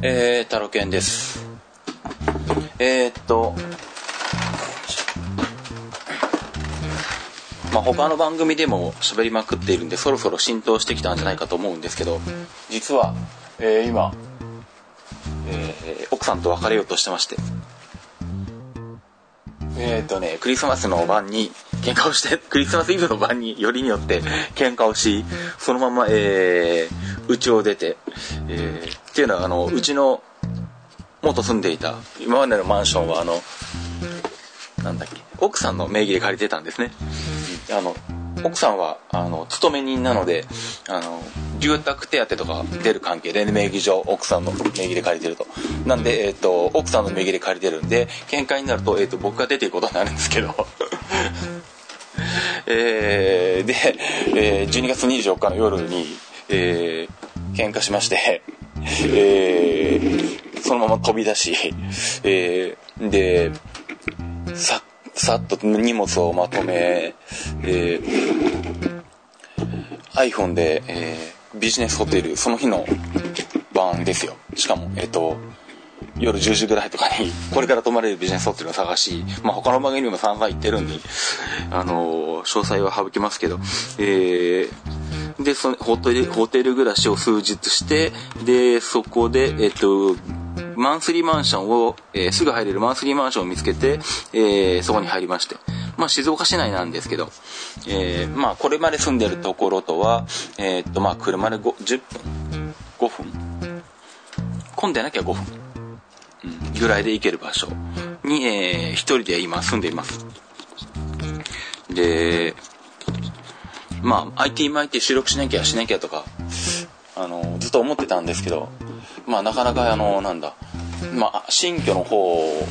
[0.00, 1.44] えー、タロケンです。
[2.78, 3.52] えー、っと、
[7.72, 12.20] まあ、他の番組でも喋りまくっているんで、そろそろ浸透してきたんじゃないかと思うんですけど、
[12.70, 13.12] 実は、
[13.58, 14.14] えー今、
[15.48, 17.36] えー奥さんと別れようとしてまして、
[19.78, 21.50] えー、っとね、クリスマスの晩に
[21.82, 24.22] 喧嘩をして、クリスマスイブの晩によりによって
[24.54, 25.24] 喧嘩をし、
[25.58, 27.96] そのまま、えー、家を出て、
[28.48, 30.22] えーっていうのは、あの、うちの
[31.22, 33.42] 元住んでいた、今までのマンションは、あの、
[34.84, 36.92] なんだっけ、奥さんの名義で借りてたんですね。
[37.72, 37.96] あの、
[38.44, 40.44] 奥さんは、あの、勤め人なので、
[40.88, 41.20] あの、
[41.58, 45.48] 住宅手当とか出る関係で、名義上、奥さんの名義で借りてると。
[45.84, 50.54] なんで、えっ、と、奥さんの名義で借りてるんで、喧嘩になると、えっ、と、僕が出ていくことになるんですけど、
[52.66, 53.74] えー、で、
[54.36, 56.06] えー12月24日の夜に、
[56.48, 58.42] えー、喧嘩しまして、
[59.06, 61.54] えー、そのまま飛び出し、
[62.24, 63.52] えー、で、
[64.54, 64.82] さ、
[65.14, 67.14] さっと荷物をまとめ、
[67.62, 69.02] えー、
[70.14, 72.84] iPhone で、えービジネスホテル、その日の
[73.72, 74.36] 晩ですよ。
[74.54, 75.36] しかも、えっ、と、
[76.18, 80.94] 夜10時ぐらいとかに、これから泊まれるビジネスホテルを探し、まあ他の番組にも散々行ってるんで、
[81.70, 83.58] あのー詳細は省きますけど、
[83.98, 84.72] えー、
[85.48, 88.12] で、そのホテル、ホテル暮らしを数日して、
[88.44, 90.14] で、そこで、えっ、と、
[90.76, 93.98] マンスリーマンションを、えーすぐ入れるマンスリーマンションを見つけて、
[94.34, 95.56] えーそこに入りまして。
[95.96, 97.30] まあ静岡市内なんですけど、
[97.88, 100.26] えーまあこれまで住んでるところとは、
[100.58, 102.00] えっとまあ車で5 10
[102.50, 103.82] 分 ?5 分
[104.76, 105.34] 混んでなきゃ5分。
[106.44, 107.68] うんぐらいで行ける場所
[108.22, 110.26] に、えー一人で今住んでいます。
[111.88, 112.54] で、
[114.02, 116.24] まあ IT 巻いて収録しなきゃしなきゃとか、
[117.16, 118.68] あの、ずっと思ってたんですけど、
[119.26, 120.54] まあなかなかあの、なんだ、
[121.14, 122.66] まあ新居の方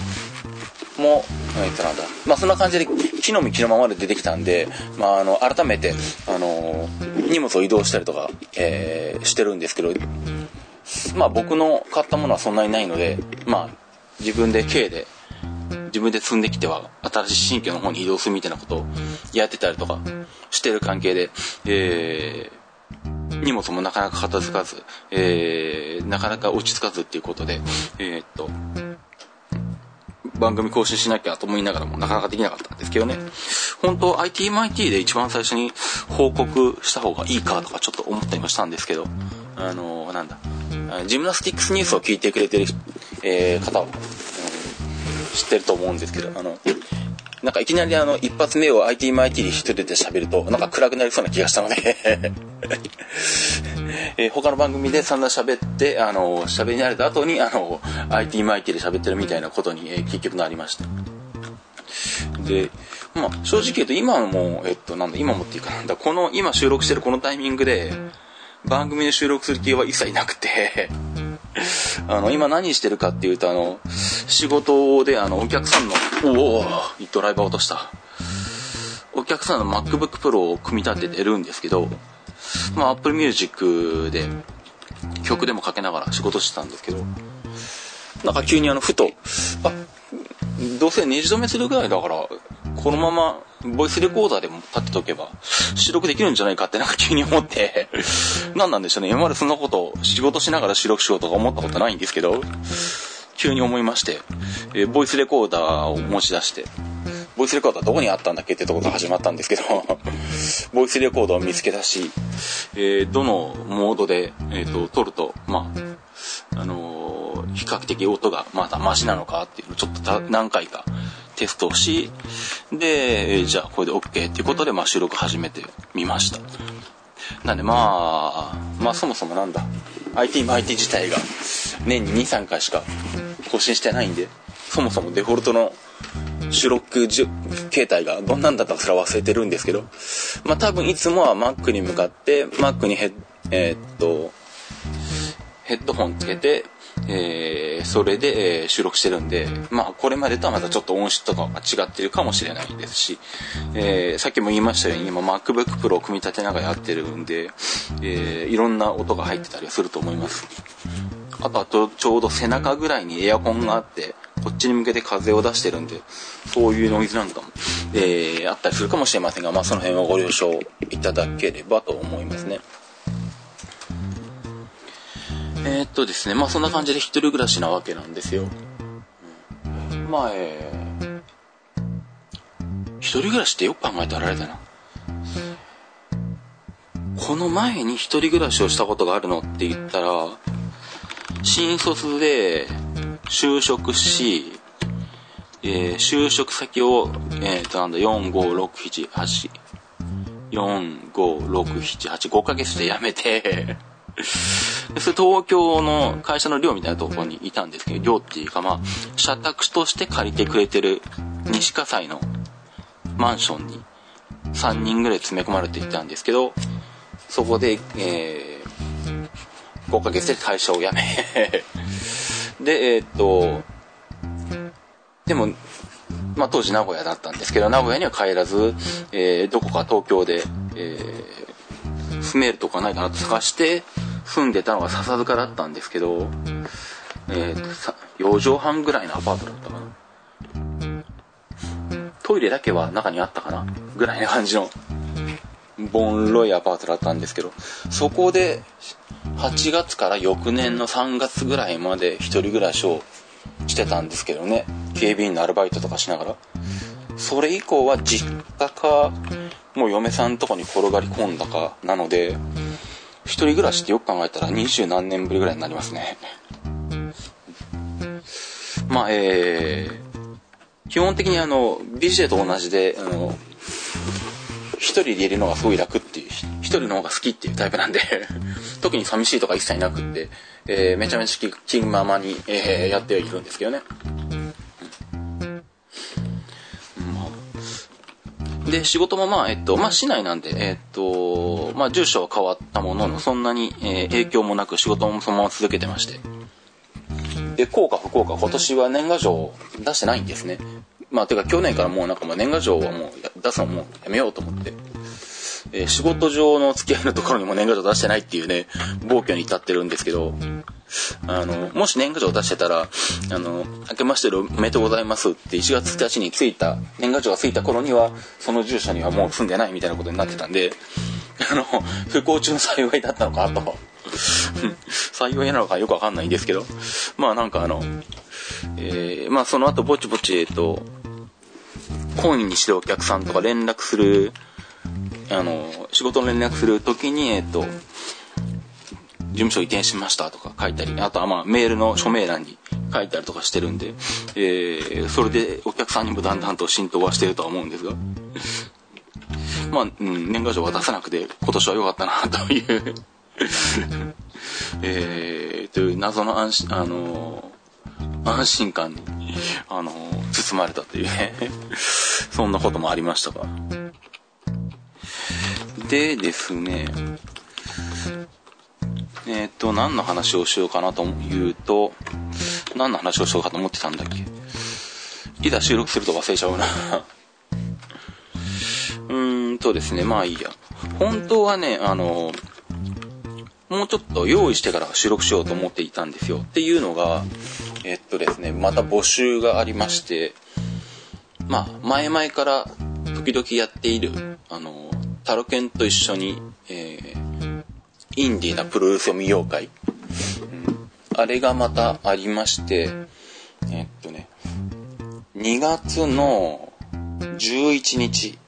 [0.97, 1.23] も、
[1.63, 2.87] えっとなんだ、まあそんな感じで
[3.21, 4.67] 木の実木のままで出てきたんで、
[4.97, 5.93] まああの、改めて、
[6.27, 6.87] あの、
[7.29, 9.93] 荷物を移動したりとか、えーしてるんですけど、
[11.15, 13.69] まあ僕の買ったものはそんなにないので、まあ
[14.19, 15.05] 自分で軽で、
[15.87, 18.85] 自分で積んできては新しい新居の方に移動するみたいなことを
[19.33, 19.99] やってたりとか
[20.51, 21.29] してる関係で、
[21.65, 22.57] えー
[23.41, 27.59] 荷物もなかなか片付かず、えーなかなか落ち着かずっていうことで、
[27.99, 28.49] えーっと、
[30.39, 33.17] 番組更新しなきゃと思いながらもなかなかできなかったんですけどね。
[33.81, 35.71] 本当 ITMIT で一番最初に
[36.09, 39.05] 報告した方がいいかとかちょっと思ったりもしたんですけど、
[39.55, 40.37] あのーなんだ、
[41.05, 42.65] ジムナスティックスニュースを聞いてくれてる、
[43.23, 43.85] えー方、
[45.33, 46.57] 知ってると思うんですけど、あの、
[47.43, 51.95] なんかいきなりあの一発目を ITMIT で一人で喋るとなんか暗くなりそうな気がしたので、
[54.17, 57.79] えー他の番組で散々喋って、あの、喋り慣れた後に、あの、
[58.09, 60.85] ITMIT で喋ってるみたいなことに、えー結局なりました。
[62.43, 62.69] で、
[63.13, 67.93] まあ、正直言うと今も、えっと、なんだ、今もっていうかなんだ、この、今収録してるこのタイミングで、
[68.65, 70.89] 番組で収録する気は一切なくて、
[72.07, 73.79] あの、今何してるかっていうと、あの、
[74.27, 75.93] 仕事で、あの、お客さんの、
[76.25, 76.65] おお
[77.11, 77.89] ドライバー落とした。
[79.13, 81.89] お客さんの MacBook Pro を組み立ててるんですけど、
[82.75, 84.25] まあ、Apple Music で
[85.23, 87.03] 曲でもかけながら仕事してたんですけど、
[88.23, 89.11] なんか急にあの、ふと、
[89.63, 89.71] あ、
[90.79, 92.27] どうせネジ止めするぐらいだから、
[92.75, 95.29] このままボイスレコーダーでも立ってとけば
[95.75, 97.89] 収録できるんじゃないかってなんか急に思って、
[98.55, 99.09] 何なんでしょうね。
[99.09, 102.41] 今までそんなこと仕事しながら収録しようとか思ったことないんですけど、
[103.35, 104.19] 急に思いまして、
[104.73, 106.65] えーボイスレコーダーを持ち出して、
[107.35, 109.63] ボイスレコーダーどこにあったんだっけってところから始まったんですけど、
[110.73, 112.11] ボイスレコーダーを見つけ出し、
[112.75, 115.71] えーどのモードで、えーと撮ると、ま
[116.55, 117.17] あ、あのー
[117.53, 120.83] 比較的音がまだマシなのかっていうのをちょっとた何回か
[121.37, 122.11] テストをし、
[122.71, 126.39] で、えーじゃあこれで OK っていうことで、まあ、収録始めてみました。
[127.45, 129.63] なんでまあ、まあそもそもなんだ、
[130.15, 131.17] IT も IT 自体が
[131.85, 132.83] 年に2、3回しか
[133.51, 134.27] 更新してないんで、
[134.69, 135.73] そもそもデフォルトの
[136.49, 139.83] 収録形態がどんなんだったかすら忘れてるんですけど、
[140.43, 143.13] まあ多分いつもは Mac に向かって Mac にヘッ、
[143.51, 144.31] えーっと、
[145.63, 146.65] ヘッドホンつけて、
[147.07, 153.19] えーそれで、え収録してるんで、まあこれまでとはまたちょっと音質とかが違ってるかもしれないですし、
[153.75, 157.51] えーさっきも言いましたように今 MacBook Pro を組み立てながらやってるんで、
[158.01, 160.45] えーいろんな音が入ってたりすると思います。
[161.39, 166.01] あとはとちょうど背中ぐらいにエアコンがあって、こっちに向けて風を出してるんで、
[166.47, 167.47] そういうノイズなんかも、
[167.93, 170.59] えーあったりするかもしれませんが、まあその辺はご了承
[170.89, 172.59] いただければと思いますね。
[175.67, 178.47] えー、っとですね、まあそんな感じで一人暮らしなわけなんですよ。
[179.91, 181.19] うん、まあ、えー、
[182.99, 184.59] 一人暮らしってよく考えたられだな。
[187.19, 190.29] この前に一人暮らしをしたことがあるのって言ったら、
[191.43, 192.67] 新卒で
[193.25, 194.53] 就職し、
[195.63, 197.11] えー、就職先を、
[197.41, 199.49] えー、と、なんだ、4、5、6、7、8、
[200.51, 203.75] 4、5、6、7、8、5ヶ月で辞めて
[204.99, 208.79] それ東京の会社の寮みたいなところにいたんですけど、寮っていうかまあ、
[209.15, 211.01] 社宅として借りてくれてる
[211.45, 212.19] 西葛西の
[213.17, 213.83] マンションに
[214.53, 216.53] 3人ぐらい詰め込まれていたんですけど、
[217.29, 219.27] そこで、えー、
[219.89, 221.63] 5ヶ月で会社を辞め
[222.59, 223.61] で、えー、っと、
[225.25, 225.49] でも、
[226.35, 228.73] まあ当時名古屋だったんですけど、名古屋には帰らず、
[229.11, 230.43] えー、どこか東京で、
[230.75, 233.83] えー、住めるとこはないかなと探して、
[234.27, 236.27] 住んでたのが笹塚だったんですけど、
[237.29, 239.87] えー、と、4畳半ぐらいのアパートだったかな。
[242.23, 243.65] トイレだけは中にあったかな？
[243.95, 244.69] ぐらいな感じの、
[245.93, 247.53] ボンロイアパートだったんですけど、
[247.89, 248.61] そこで、
[249.37, 253.01] 8月から翌年の3月ぐらいまで一人暮らしを
[253.65, 254.65] してたんですけどね。
[254.93, 256.35] 警備員のアルバイトとかしながら。
[257.15, 258.29] それ以降は実
[258.59, 259.11] 家か、
[259.73, 262.35] もう嫁さんとこに転がり込んだかなので、
[263.27, 266.17] 一人暮らしってよく考えたら二十何年ぶりぐらいになりますね。
[268.87, 273.37] まあ、えー、基本的にあの、BJ と同じで、あの、
[274.77, 276.29] 一人でいるのがすごい楽っていう、
[276.61, 277.99] 一人の方が好きっていうタイプなんで
[278.81, 280.29] 特に寂しいとか一切なくって、
[280.67, 283.81] えー、めちゃめちゃ気ままに、えー、やってはいるんですけどね。
[288.69, 296.19] で、仕事もまあ、えっと、まあ、市内なんで、えっと、まあ、住所は変わったものの、そんなに、えー、影響もなく仕事もそのまま続けてまして。
[297.55, 300.57] で、効果不効果、今年は年賀状出してないんですね。
[301.09, 304.73] まあ、てか去年からもうなんかもう年賀状はもう出すのもうやめようと思って。
[305.71, 308.67] えー、仕事上の付き合いのところにも年賀状出してないっていうね、
[309.07, 310.33] 暴挙に至ってるんですけど、
[311.27, 312.87] あの、もし年賀状出してたら、
[313.31, 320.71] あの、明けましておめでとうございますって1月1日についた、年賀状がついた頃には、その住所にはもう住んでないみたいなことになってたんで、
[321.51, 321.63] あの、
[322.09, 323.77] 不幸中の幸いだったのかと。
[324.89, 326.65] 幸いなのかよくわかんないんですけど、
[327.17, 327.83] まあなんかあの、
[328.77, 330.81] えー、まあその後ぼちぼち、えっと、
[332.17, 334.31] 懇意にしてお客さんとか連絡する、
[335.29, 337.65] あの、仕事の連絡するときに、えっと、
[339.37, 342.57] 事務所移転しましたとか書いたり、あとはまあメールの署名欄に
[342.91, 343.93] 書いたりとかしてるんで、
[344.35, 347.93] えー、それでお客さんにもだんだんと浸透はしてるとは思うんですが、
[349.71, 352.95] まあ、うん、年賀状は出さなくて今年は良かったなという。
[354.81, 357.51] えー、という謎の安心、あの
[358.25, 359.01] 安心感に、
[359.69, 359.91] あの
[360.31, 361.03] 包まれたという。
[361.03, 361.33] ね
[361.77, 363.45] そんなこともありましたが。
[365.89, 366.87] でですね、
[369.27, 371.93] えっ、と、何の話をしようかなというと、
[372.75, 374.07] 何の話をしようかと思ってたんだっ
[375.41, 375.47] け？
[375.47, 376.65] いざ収録すると忘れちゃうな
[379.09, 380.51] うーんとですね、まあいいや。
[380.99, 382.31] 本当はね、あの、
[383.69, 386.39] もうちょっと用意してから収録しようと思っていたんですよ。
[386.39, 387.23] っていうのが、
[387.83, 390.33] えっとですね、また募集がありまして、
[391.47, 392.67] まあ、前々から
[393.15, 394.89] 時々やっている、あの、
[395.23, 397.26] タロケンと一緒に、えー、
[398.17, 399.69] インディーなプロレスを見よう会。
[401.15, 402.89] あれがまたありまして、
[403.71, 404.27] えっとね、
[405.35, 406.73] 2月の
[407.19, 408.39] 11日、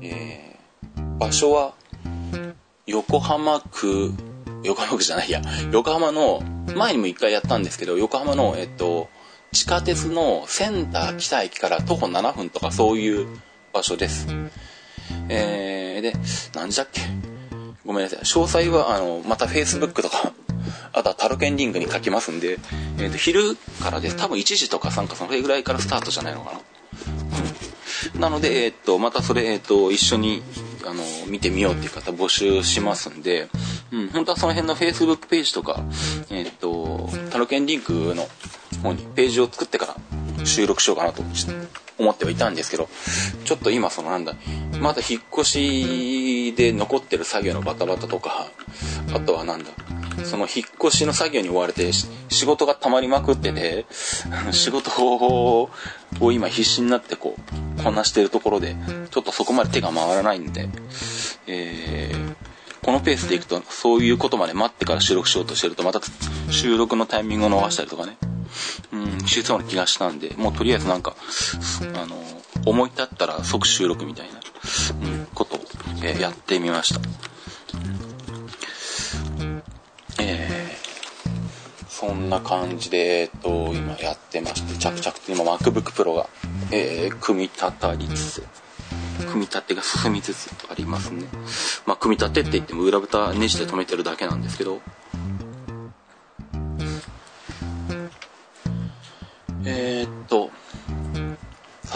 [0.00, 1.74] えー、場所は
[2.86, 4.12] 横浜区
[4.62, 6.40] 横浜区じゃないや、横浜の、
[6.76, 9.08] 前にも一回やったんですけど、横浜の、えっと、
[9.52, 13.26] 地下鉄のセンター北駅から徒歩7分とかそういう
[13.72, 14.28] 場所です。
[15.28, 16.14] えー、で、
[16.54, 17.33] 何時だっけ？
[17.84, 18.18] ごめんなさい。
[18.20, 20.32] 詳細は、あの、また Facebook とか、
[20.92, 22.58] あとはタロケンリングに書きますんで、
[22.98, 24.16] えっ、ー、と、昼からです。
[24.16, 26.60] 多分1時とか3かそのぐらいからスタートじゃないのかな。
[28.20, 30.42] なので、えっ、ー、と、またそれ、えっ、ー、と、一緒に
[30.86, 33.48] あの、見てみようっていう方募集しますんで、
[33.90, 35.82] うん、本当はその辺の Facebook ページとか、
[36.30, 38.28] えっ、と、タロケンリンクの
[38.82, 41.22] 方にページを作ってから収録しようかなと
[41.98, 42.88] 思ってはいたんですけど、
[43.44, 44.34] ちょっと今そのなんだ、
[44.80, 48.48] まだ引っ越しで残ってる作業のバタバタとか、
[49.14, 49.70] あとはなんだ、
[50.24, 53.86] その引っ越しの作業に追われて仕事が溜まりまくってて、
[54.52, 55.70] 仕事を
[56.32, 57.36] 今必死になってこ
[57.78, 58.76] う、こなしてるところで、
[59.10, 60.68] ちょっとそこまで手が回らないんで、
[61.46, 62.34] えー、
[62.84, 66.00] このペースでいくとそういうことまで待ってから収録しようとしてるとまた
[66.50, 68.16] 収録のタイミングを逃したりとかね。
[68.92, 71.14] うんしそうな気がしたんでもうとりあえずなんか
[71.94, 72.16] あの
[72.66, 75.60] 思い立ったら即収録みたいな、うん、ことを、
[76.02, 77.00] えー、やってみました、
[80.22, 86.28] えー、そんな感じで、えっと、今やってまして着々と今 MacBook Pro が、
[86.70, 88.64] えー、組み立たりつつ
[89.24, 91.24] 組み立てが進みつつありますね。
[91.86, 94.80] まあ、組み立てって言っても裏蓋ネジで止めてるだけなんですけど。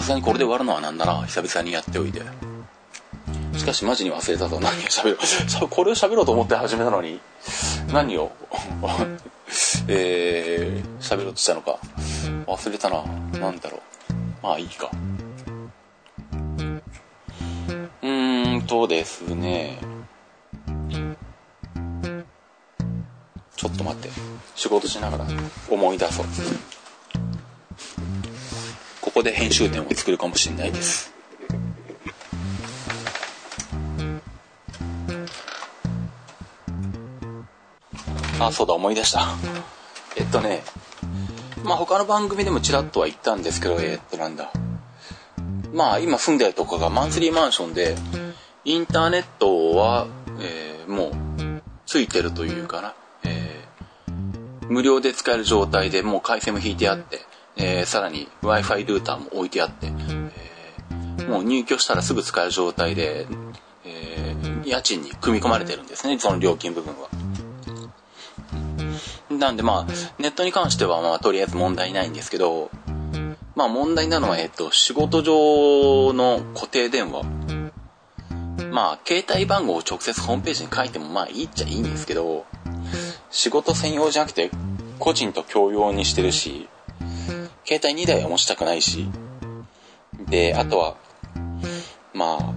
[0.09, 2.23] さすがにこれで終わるのはなんだな、久々にやっておいて。
[3.59, 4.59] しかしマジに忘れたぞ。
[4.59, 5.69] 何を喋ろう。
[5.69, 7.21] これを喋ろうと思って始めたのに、
[7.93, 8.33] 何を、
[9.87, 11.79] えー、喋ろうとしたのか。
[12.47, 13.03] 忘れたな。
[13.39, 13.81] なんだろう。
[14.43, 14.91] まあいいか。
[18.03, 19.79] うんとですね、
[23.57, 24.09] ちょっと待って。
[24.55, 25.27] 仕事しながら
[25.69, 26.27] 思い出そう。
[29.19, 31.13] こで編集点を作るかもしれないです。
[38.41, 39.27] あ、そうだ、思い出した。
[40.17, 40.63] えっとね、
[41.65, 44.53] まあ他の番組でもちらっとは言ったんですけど、えっとなんだ。
[45.73, 47.97] まあ今住んでるとこがマンスリーマンションで、
[48.65, 50.07] インターネットは、
[50.41, 52.95] えー、もうついてるというかな、
[53.25, 57.28] えー、無料で使える状態でもう回線も引いてあって、
[57.59, 59.93] えー、さらに Wi-Fi ルーターも置いてあって、
[61.21, 63.27] えもう入居したらすぐ使える状態で、
[63.85, 67.09] え家賃に組み込まれてるんですね、その料金部分は。
[69.31, 72.71] なんでまあ、ネットに関してはまあとりあえず問題ないんですけど、
[73.55, 77.25] まあ問題なのは、えっと、仕事上の固定電話
[78.71, 82.45] まあ、携帯番号を直接ホームページに書いてもまあいいっちゃいいんですけど、
[83.31, 84.51] 仕事専用じゃなくて
[84.99, 86.69] 個人と共用にしてるし、
[87.69, 89.07] 携帯2台は持ちたくないし、
[90.31, 90.97] で、あとは、
[92.15, 92.55] まあ、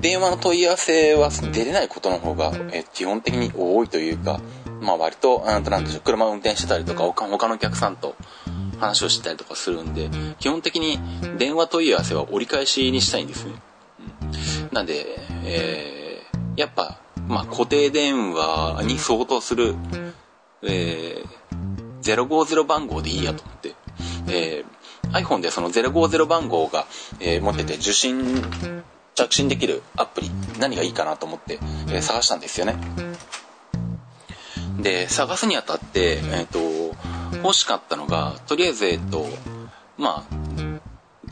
[0.00, 4.40] 電話の問い合わせは出れないことの方が、え基本的に多いというか、
[4.80, 8.14] まあ割と、なんとなんでしょう、車を運転してたりとか、他のお客さんと
[8.78, 11.00] 話をしてたりとかするんで、基本的に
[11.36, 13.54] 電話問い合わせは折り返しにしたいんですね。
[14.70, 15.04] なんで、
[15.44, 19.74] えー、やっぱ、まあ、固定電話に相当する、
[20.62, 23.71] えー、050番号でいいやと思って、
[24.28, 26.86] えー、iPhone でその050番号が、
[27.20, 28.42] えー、持ってて受信、
[29.14, 32.76] 着信できるアプリ、何がいいかなと思って、えー、探したんですよね。
[34.80, 36.96] で、探すにあたって、えっ、ー、と、
[37.36, 39.26] 欲しかったのが、とりあえず、えっ、ー、と、
[39.96, 40.42] まあ、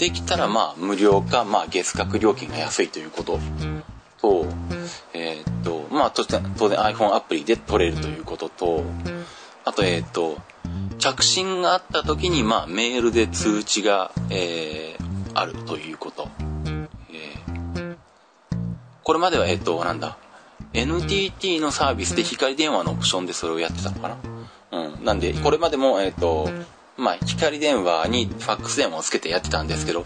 [0.00, 3.38] できたらまあ無料か、まあ月額料金が安いということ
[4.18, 4.46] と、
[5.12, 6.40] えー、っと、まあ当然
[6.78, 8.82] iPhone アプリで取れるということと、
[9.66, 10.38] あとえー、っと、
[11.00, 16.28] 着信があった時にまあメールで通知が、えー、あるということ。
[17.10, 17.96] えー、
[19.02, 20.16] これまではえっと、なんだ、
[20.72, 24.16] NTT のサービスで光電話のオプションでそれをやってたのかな？
[24.72, 25.04] うん。
[25.04, 26.48] なんで、これまでも、えっ、と、
[26.96, 30.04] まあ、光電話にファックス電話をつけてやってたんですけど、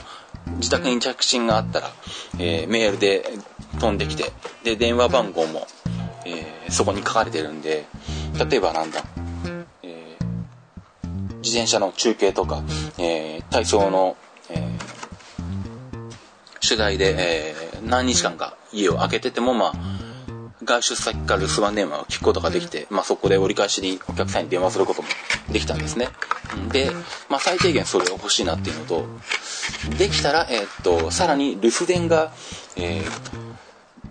[0.57, 1.91] 自宅に着信があったら、
[2.39, 3.25] えー、メールで
[3.81, 4.33] 飛んできて、
[4.63, 5.67] で、電話番号も、
[6.25, 7.85] えー、そこに書かれてるんで、
[8.49, 9.03] 例えばなんだ、
[11.45, 12.63] 自転車の中継とか、
[12.99, 14.17] え体操の、
[14.49, 14.71] え
[16.67, 19.75] 取材で、え何日間か家を空けてても、まあ、
[20.65, 25.09] 外出先から留守番電話を聞くことができて、まあ、そこで折り返しにお客さんに電話することも
[25.51, 26.09] できたんですね。
[26.73, 26.91] で、
[27.29, 29.05] まあ、最低限それが欲しいなっていうのと、
[29.99, 32.33] できたら、えー、っと、さらに留守電が、
[32.77, 33.35] えー、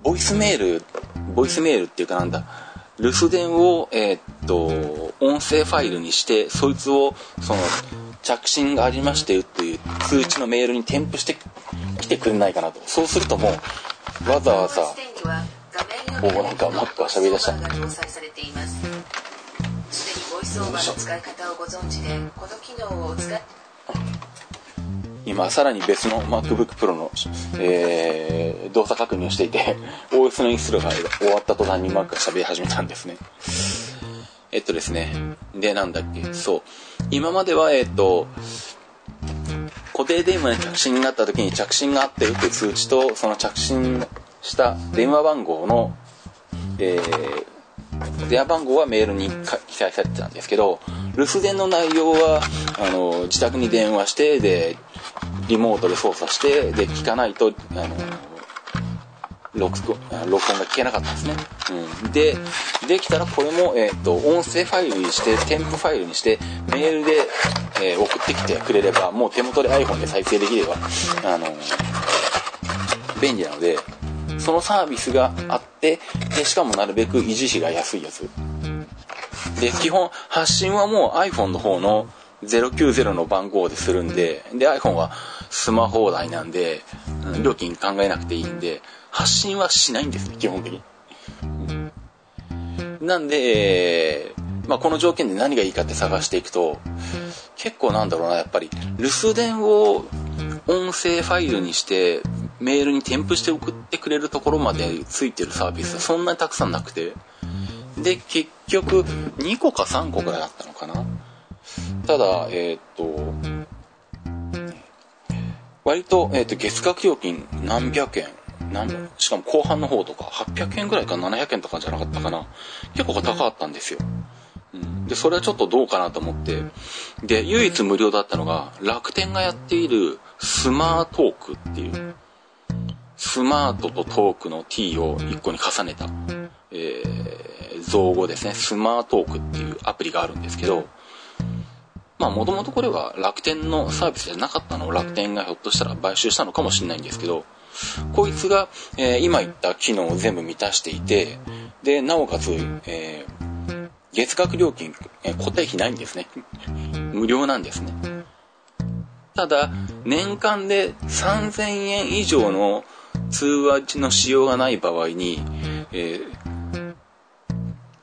[0.03, 0.83] ボイスメール、
[1.33, 2.45] ボイスメールっていうかなんだ、
[2.99, 7.61] 留守電を、えー、っと、音声ファイルにして、そいつを、その、
[8.21, 11.35] 着信がありましてっていう通知のメールに添付して
[11.99, 12.79] きてくれないかなと。
[12.85, 13.49] そうするとも
[14.27, 14.81] う、わざわざ、
[16.21, 17.53] おなんかマックが喋り出した。
[25.25, 27.09] 今さらに別の MacBook Pro の、
[27.57, 29.77] えー、動作確認をしていて
[30.11, 33.17] OS のインストールが終わった途端に Mac が喋り始めたんですね
[34.53, 35.13] えっとですね。
[35.53, 36.33] でなんだっけ。
[36.33, 36.61] そう。
[37.11, 38.27] 今まではえっと
[39.91, 44.05] 固定電話に着信になった時に着信があってるって通知とその着信
[44.41, 45.95] した電話番号の
[46.79, 49.29] えー、電話番号はメールに
[49.67, 50.79] 記載されてたんですけど
[51.15, 52.41] 留守電の内容は
[52.79, 54.77] あの自宅に電話してで
[55.47, 57.87] リモートで操作してで聞かないとあの
[59.55, 59.77] 録
[60.27, 61.35] 録音が聞けなかったんですね。
[62.03, 62.37] うん、で、
[62.87, 66.39] できたらこれも、えっ、と、音声ファイルにして、添付ファイルにして、
[66.71, 67.11] メールで、
[67.81, 70.75] えー、送ってきてくれれば、もう手元で iPhone で再生できれば、
[71.23, 71.47] あの
[73.21, 73.77] 便利なので、
[74.39, 75.99] そのサービスがあって、
[76.35, 78.27] で、しかもなるべく維持費が安いやつ。
[79.61, 82.07] で、基本、発信はもう iPhone の方の
[82.43, 85.11] 090の番号でするんで、で、iPhone は
[85.49, 86.81] スマホ代なんで、
[87.41, 88.81] 料金考えなくていいんで、
[89.13, 90.81] 発信はしないんですね、基本的に。
[92.99, 96.79] なんで、えー、まあ、この条件で何がいいかって探していくと、
[97.55, 100.05] 結構なんだろうな、やっぱり、留守電を
[100.67, 102.21] 音声ファイルにして、
[102.59, 107.13] メールに添付して送ってくれるところまでついてるサービスはそんなにたくさんなくて、
[107.97, 109.03] で、結局、
[109.37, 111.05] 2個か3個ぐらいあったのかな。
[112.07, 113.33] ただ、えっ、と、
[115.83, 118.27] 割と、えっ、と、月額料金何百円、
[118.73, 122.47] 何しかも後半の方とか、800円ぐらいか700円とかじゃなかったかな。
[122.93, 123.99] 結構高かったんですよ。
[124.73, 126.63] うん、で、それはちょっとどうかなと思って。
[127.23, 132.15] で、唯一無料だったのが、楽天がやっているスマートークっていう、
[133.15, 136.07] スマートとトークの t を1個に重ねた、
[136.71, 138.53] えー、造語ですね。
[138.53, 140.87] スマートークっていうアプリがあるんですけど、
[142.17, 147.45] まあもともとこれは楽天のサービスじゃなかったのを楽天がひょっとしたら買収したのかもしれないんですけど、
[148.13, 151.39] こいつが、えー、今言った機能を全部満たしていて、
[151.83, 152.51] で、なおかつ、
[152.85, 156.27] えー、月額料金、え、固定費ないんですね。
[157.13, 157.93] 無料なんですね。
[159.35, 159.71] ただ、
[160.05, 162.83] 年間で3000円以上の
[163.31, 165.41] 通話の使用がない場合に、
[165.91, 166.33] えー、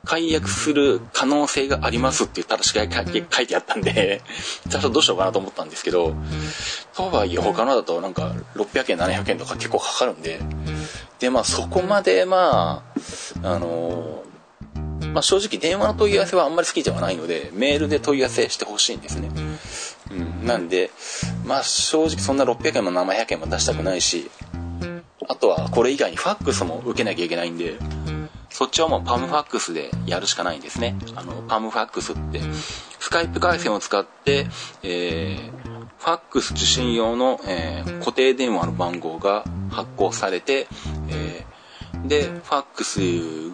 [0.03, 4.21] 解約する可能性がありますって言ったらし書いてあったんで、
[4.69, 6.15] ちょっとどうしようかなと思ったんですけど、
[7.09, 10.39] とはいえ他のだとなんか600円、700円とか結構かかるんで、
[11.19, 12.83] で、まあそこまでま
[13.43, 14.23] あ、あの
[15.13, 19.29] まあ正直電話の問い合わせはあんまり好きではないので、メールで問い合わせしてほしいんですね。
[20.11, 20.91] うん、なんで、
[21.45, 24.29] まあ正直そんな600円も700円も出したくないし、
[25.27, 27.77] あとはこれ以外にファックスも受けなきゃいけないんで、
[28.49, 30.95] そっちはもうパムファックスでやるしかないんですね。
[31.15, 32.41] あの、パムファックスって、
[32.99, 34.47] スカイプ回線を使って、
[34.83, 35.60] えー、
[36.01, 40.67] ファックス受信用の、えー、固定電話の番号が発行されて、
[41.09, 43.01] えー、で、ファックス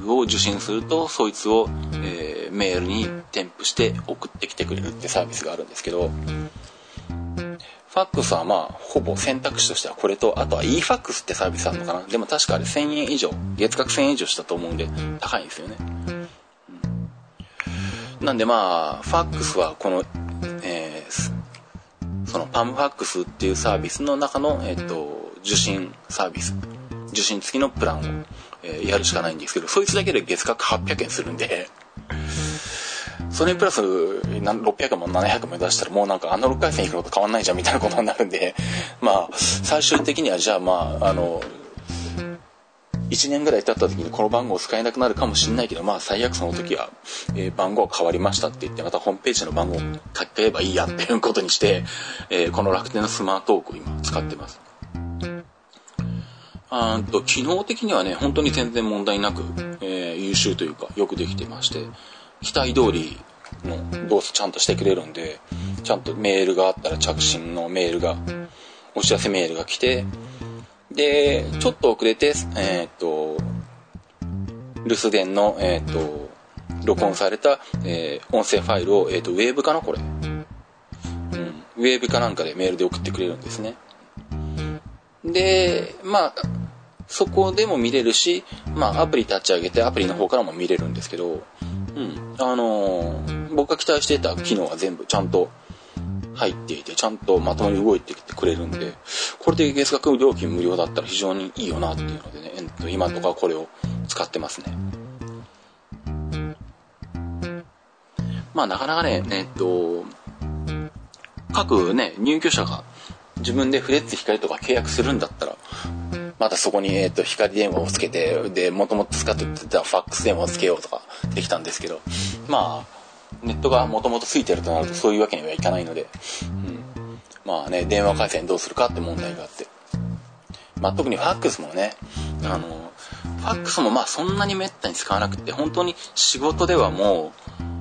[0.09, 12.05] を受信すると、そいつを、えー、メールに添付して送ってきてくれるってサービスがあるんですけど、ファックスはまあ、ほぼ選択肢としてはこれと、あとは eFax ってサービスあるのかな？
[12.05, 14.87] でも確かあれ1000円以上、月額1000円以上したと思うんで、
[15.19, 15.75] 高いんですよね。
[18.21, 20.05] うん、なんでまあ、ファックスはこの、
[22.27, 26.53] そのパムファックスっていうサービスの中の、えっ、ー、と、受信サービス、
[27.09, 28.01] 受信付きのプランを、
[28.63, 31.69] えー、やるしかないんですけど、そいつだけで月額800円するんで、
[33.29, 38.55] それにプラス600も700も出したらもうなんかアナログ回線いくのと変わんないじゃんみたいなことになるんで、
[39.01, 41.41] まあ、最終的にはじゃあまあ、あの、
[43.09, 46.89] 1年ぐらい経った時にこの番号使えなくなるかもしんないけど、まあ最悪その時は、
[47.35, 51.83] えー、番号変わりましたって言ってまたホームページの番号書けばいいやっていうことにして、
[52.29, 54.59] えー、この楽天のスマートークを今使ってます。
[56.69, 59.41] あと、機能的にはね、本当に全然問題なく、
[59.79, 61.85] えー、優秀というか、よくできてまして、
[62.41, 63.17] 期待通り
[63.63, 65.39] の動作ちゃんとしてくれるんで、
[65.83, 68.17] ちゃんとメールがあったら着信のメールが、
[68.95, 70.05] お知らせメールが来て、
[70.97, 73.37] で、ちょっと遅れて、えっ、と、
[74.85, 76.29] 留守電の、えっ、と、
[76.85, 79.99] 録音された、えー、音声ファイルを、えっ、と、ウェーブかなこれ。
[79.99, 80.45] うん。
[81.77, 83.75] ウェーブかなんかでメールで送ってくれるんですね。
[85.23, 86.33] で、まあ、
[87.07, 88.43] そこでも見れるし、
[88.75, 91.43] まあ、アプリ立ち上げてアプリの方からも見れるんですけど、
[91.95, 92.35] うん。
[92.39, 95.51] あのー、僕が期待していた機能は全部ちゃんと
[96.37, 98.93] 入っていて、ちゃんとまともに動いてきてくれるんで、
[99.39, 103.67] これで月額料金無料だったら非常にいいよなっていうのでね、えっと、今とかこれを
[104.07, 104.77] 使ってますね。
[108.53, 110.05] まあなかなかね、えっと、
[111.53, 112.83] 各ね、入居者が
[113.37, 115.57] 自分でフレッツ光とか契約するんだったら、
[116.39, 121.01] またそこに、えっ、ー、と、光電話をつけて、で、もともと使ってたファックス電話をつけようとか
[121.33, 121.99] できたんですけど、
[122.47, 122.96] まあ、
[123.43, 126.07] ネットがもともとついてるとなるとそういうわけにはいかないので、
[126.43, 126.45] う
[126.99, 127.19] ん。
[127.45, 129.67] まあね、電話回線どうするかって問題があって。
[130.79, 131.93] まあ特にファックスもね、
[132.43, 132.91] あの、
[133.39, 137.31] ファックスもまあそんなにめったに使わなくて、本当に仕事ではも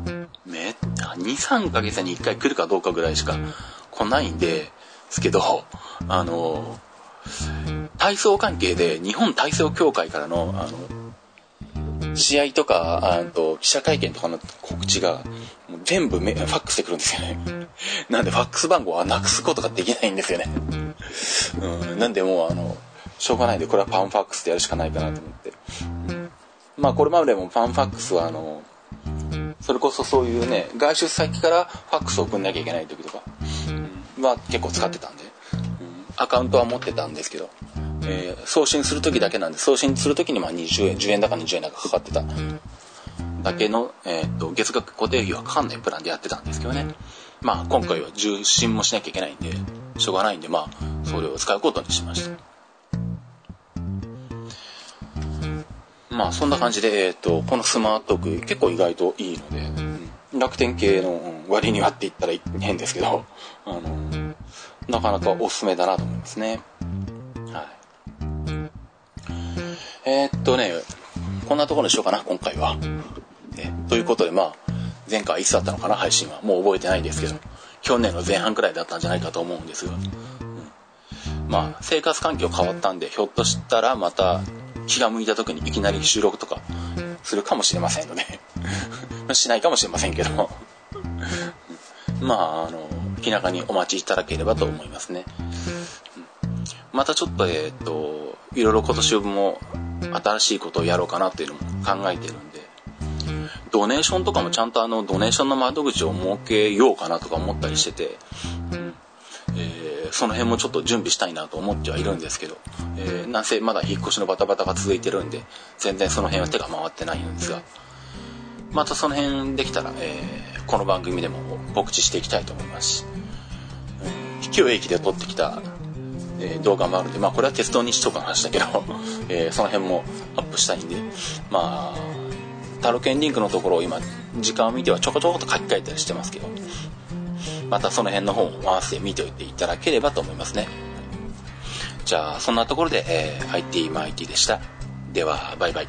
[0.07, 3.37] う、め、2、3ヶ月に1回来るかどうかぐらいしか
[3.91, 4.71] 来ないんで、
[5.07, 5.65] ですけど、
[6.09, 6.79] あの、
[7.99, 10.96] 体操関係で日本体操協会からのあの
[12.17, 15.23] 試合とかあと記者会見とかの告知が
[15.69, 17.67] もう全部ファックスでくるんですよね。
[18.09, 20.47] なんでファックス番号はなくすことができないんですよね、
[21.61, 22.77] うん、なんでもうあの
[23.19, 25.53] しょうがないんでこれはパンファックスでやるしかないかなと思って、
[26.09, 26.31] うん、
[26.77, 28.63] まあこれまでもパンファックスはあの
[29.61, 33.23] それこそそういうね外出先からファックスを送んなきゃいけない時とか
[34.21, 35.61] は結構使ってたんで、うん、
[36.17, 37.51] アカウントは持ってたんですけど、
[38.07, 42.23] えー、送信する時だけなんで送信する時にまあ20円10円だか20円だかかかってた。
[43.43, 46.95] だけの、えーと、月額固定費はかかんないプランでやってたんですけどね。
[47.43, 49.53] まあ今回は受信もしなきゃいけないんで
[49.99, 52.57] しょうがないんでまあそれを使うことにしました。
[56.17, 63.25] まあそんな感じで、え、ー、と、このスマートク結構意外といいので、楽天系の割にはって言ったら変ですけど、
[63.67, 64.35] あの、
[64.89, 66.61] なかなかおすすめだなと思いますね。
[70.07, 70.73] えー、っとね、
[71.49, 72.77] こんなところにしようかな、今回は。
[72.77, 74.55] ね、ということで、まあ、
[75.11, 76.41] 前回いつだったのかな、配信は。
[76.43, 77.35] もう覚えてないんですけど、
[77.83, 84.43] 去年の前半くらいだったんじゃないかと思うんですが、うん、まあ、生活環境変わったんで、ひょっとしたらまた
[84.87, 86.61] 気が向いた時にいきなり収録とか
[87.25, 88.25] するかもしれませんので
[89.35, 90.51] しないかもしれませんけど
[92.23, 92.89] まあ、あの、
[93.23, 95.25] 気長にお待ちいただければと思いますね。
[96.93, 98.26] またちょっと、えっ、と、
[98.57, 99.61] いろいろ今年も
[100.25, 102.67] 新しいことをやろうかなっていうのも考えてるんで、
[103.71, 108.17] ドネーションとかもちゃんとあの、ドネーションの窓口を設けようかなとか思ったりしてて、
[109.57, 112.57] えー、その辺もちょっと準備したいなと思ってはいるんですけど、
[112.99, 115.43] えー、なんせまだ引っ越しのバタバタが続いてるんで、
[115.79, 117.61] 全然その辺は手が回ってないんですが、
[118.73, 121.39] またその辺できたら、えー、この番組でも
[121.75, 123.05] 告知していきたいと思いますし、
[124.41, 125.61] 秘境駅で撮ってきた、
[126.41, 128.67] えー、動画もあるんで、まあこれは鉄道日とかの話だけど、
[129.29, 130.05] えー、その辺も
[130.37, 130.97] アップしたいんで、
[131.51, 131.99] まあ、
[132.83, 133.99] タロケンリンクのところを今、
[134.39, 136.49] 時間を見てはちょこちょこと書き換えたりしてますけど、
[137.71, 140.69] またその辺の方を合わせて見ておいていただければと思いますね。
[142.05, 144.61] じゃあ、そんなところで、えー、IT マイティでした。
[145.13, 145.87] では、バイバイ。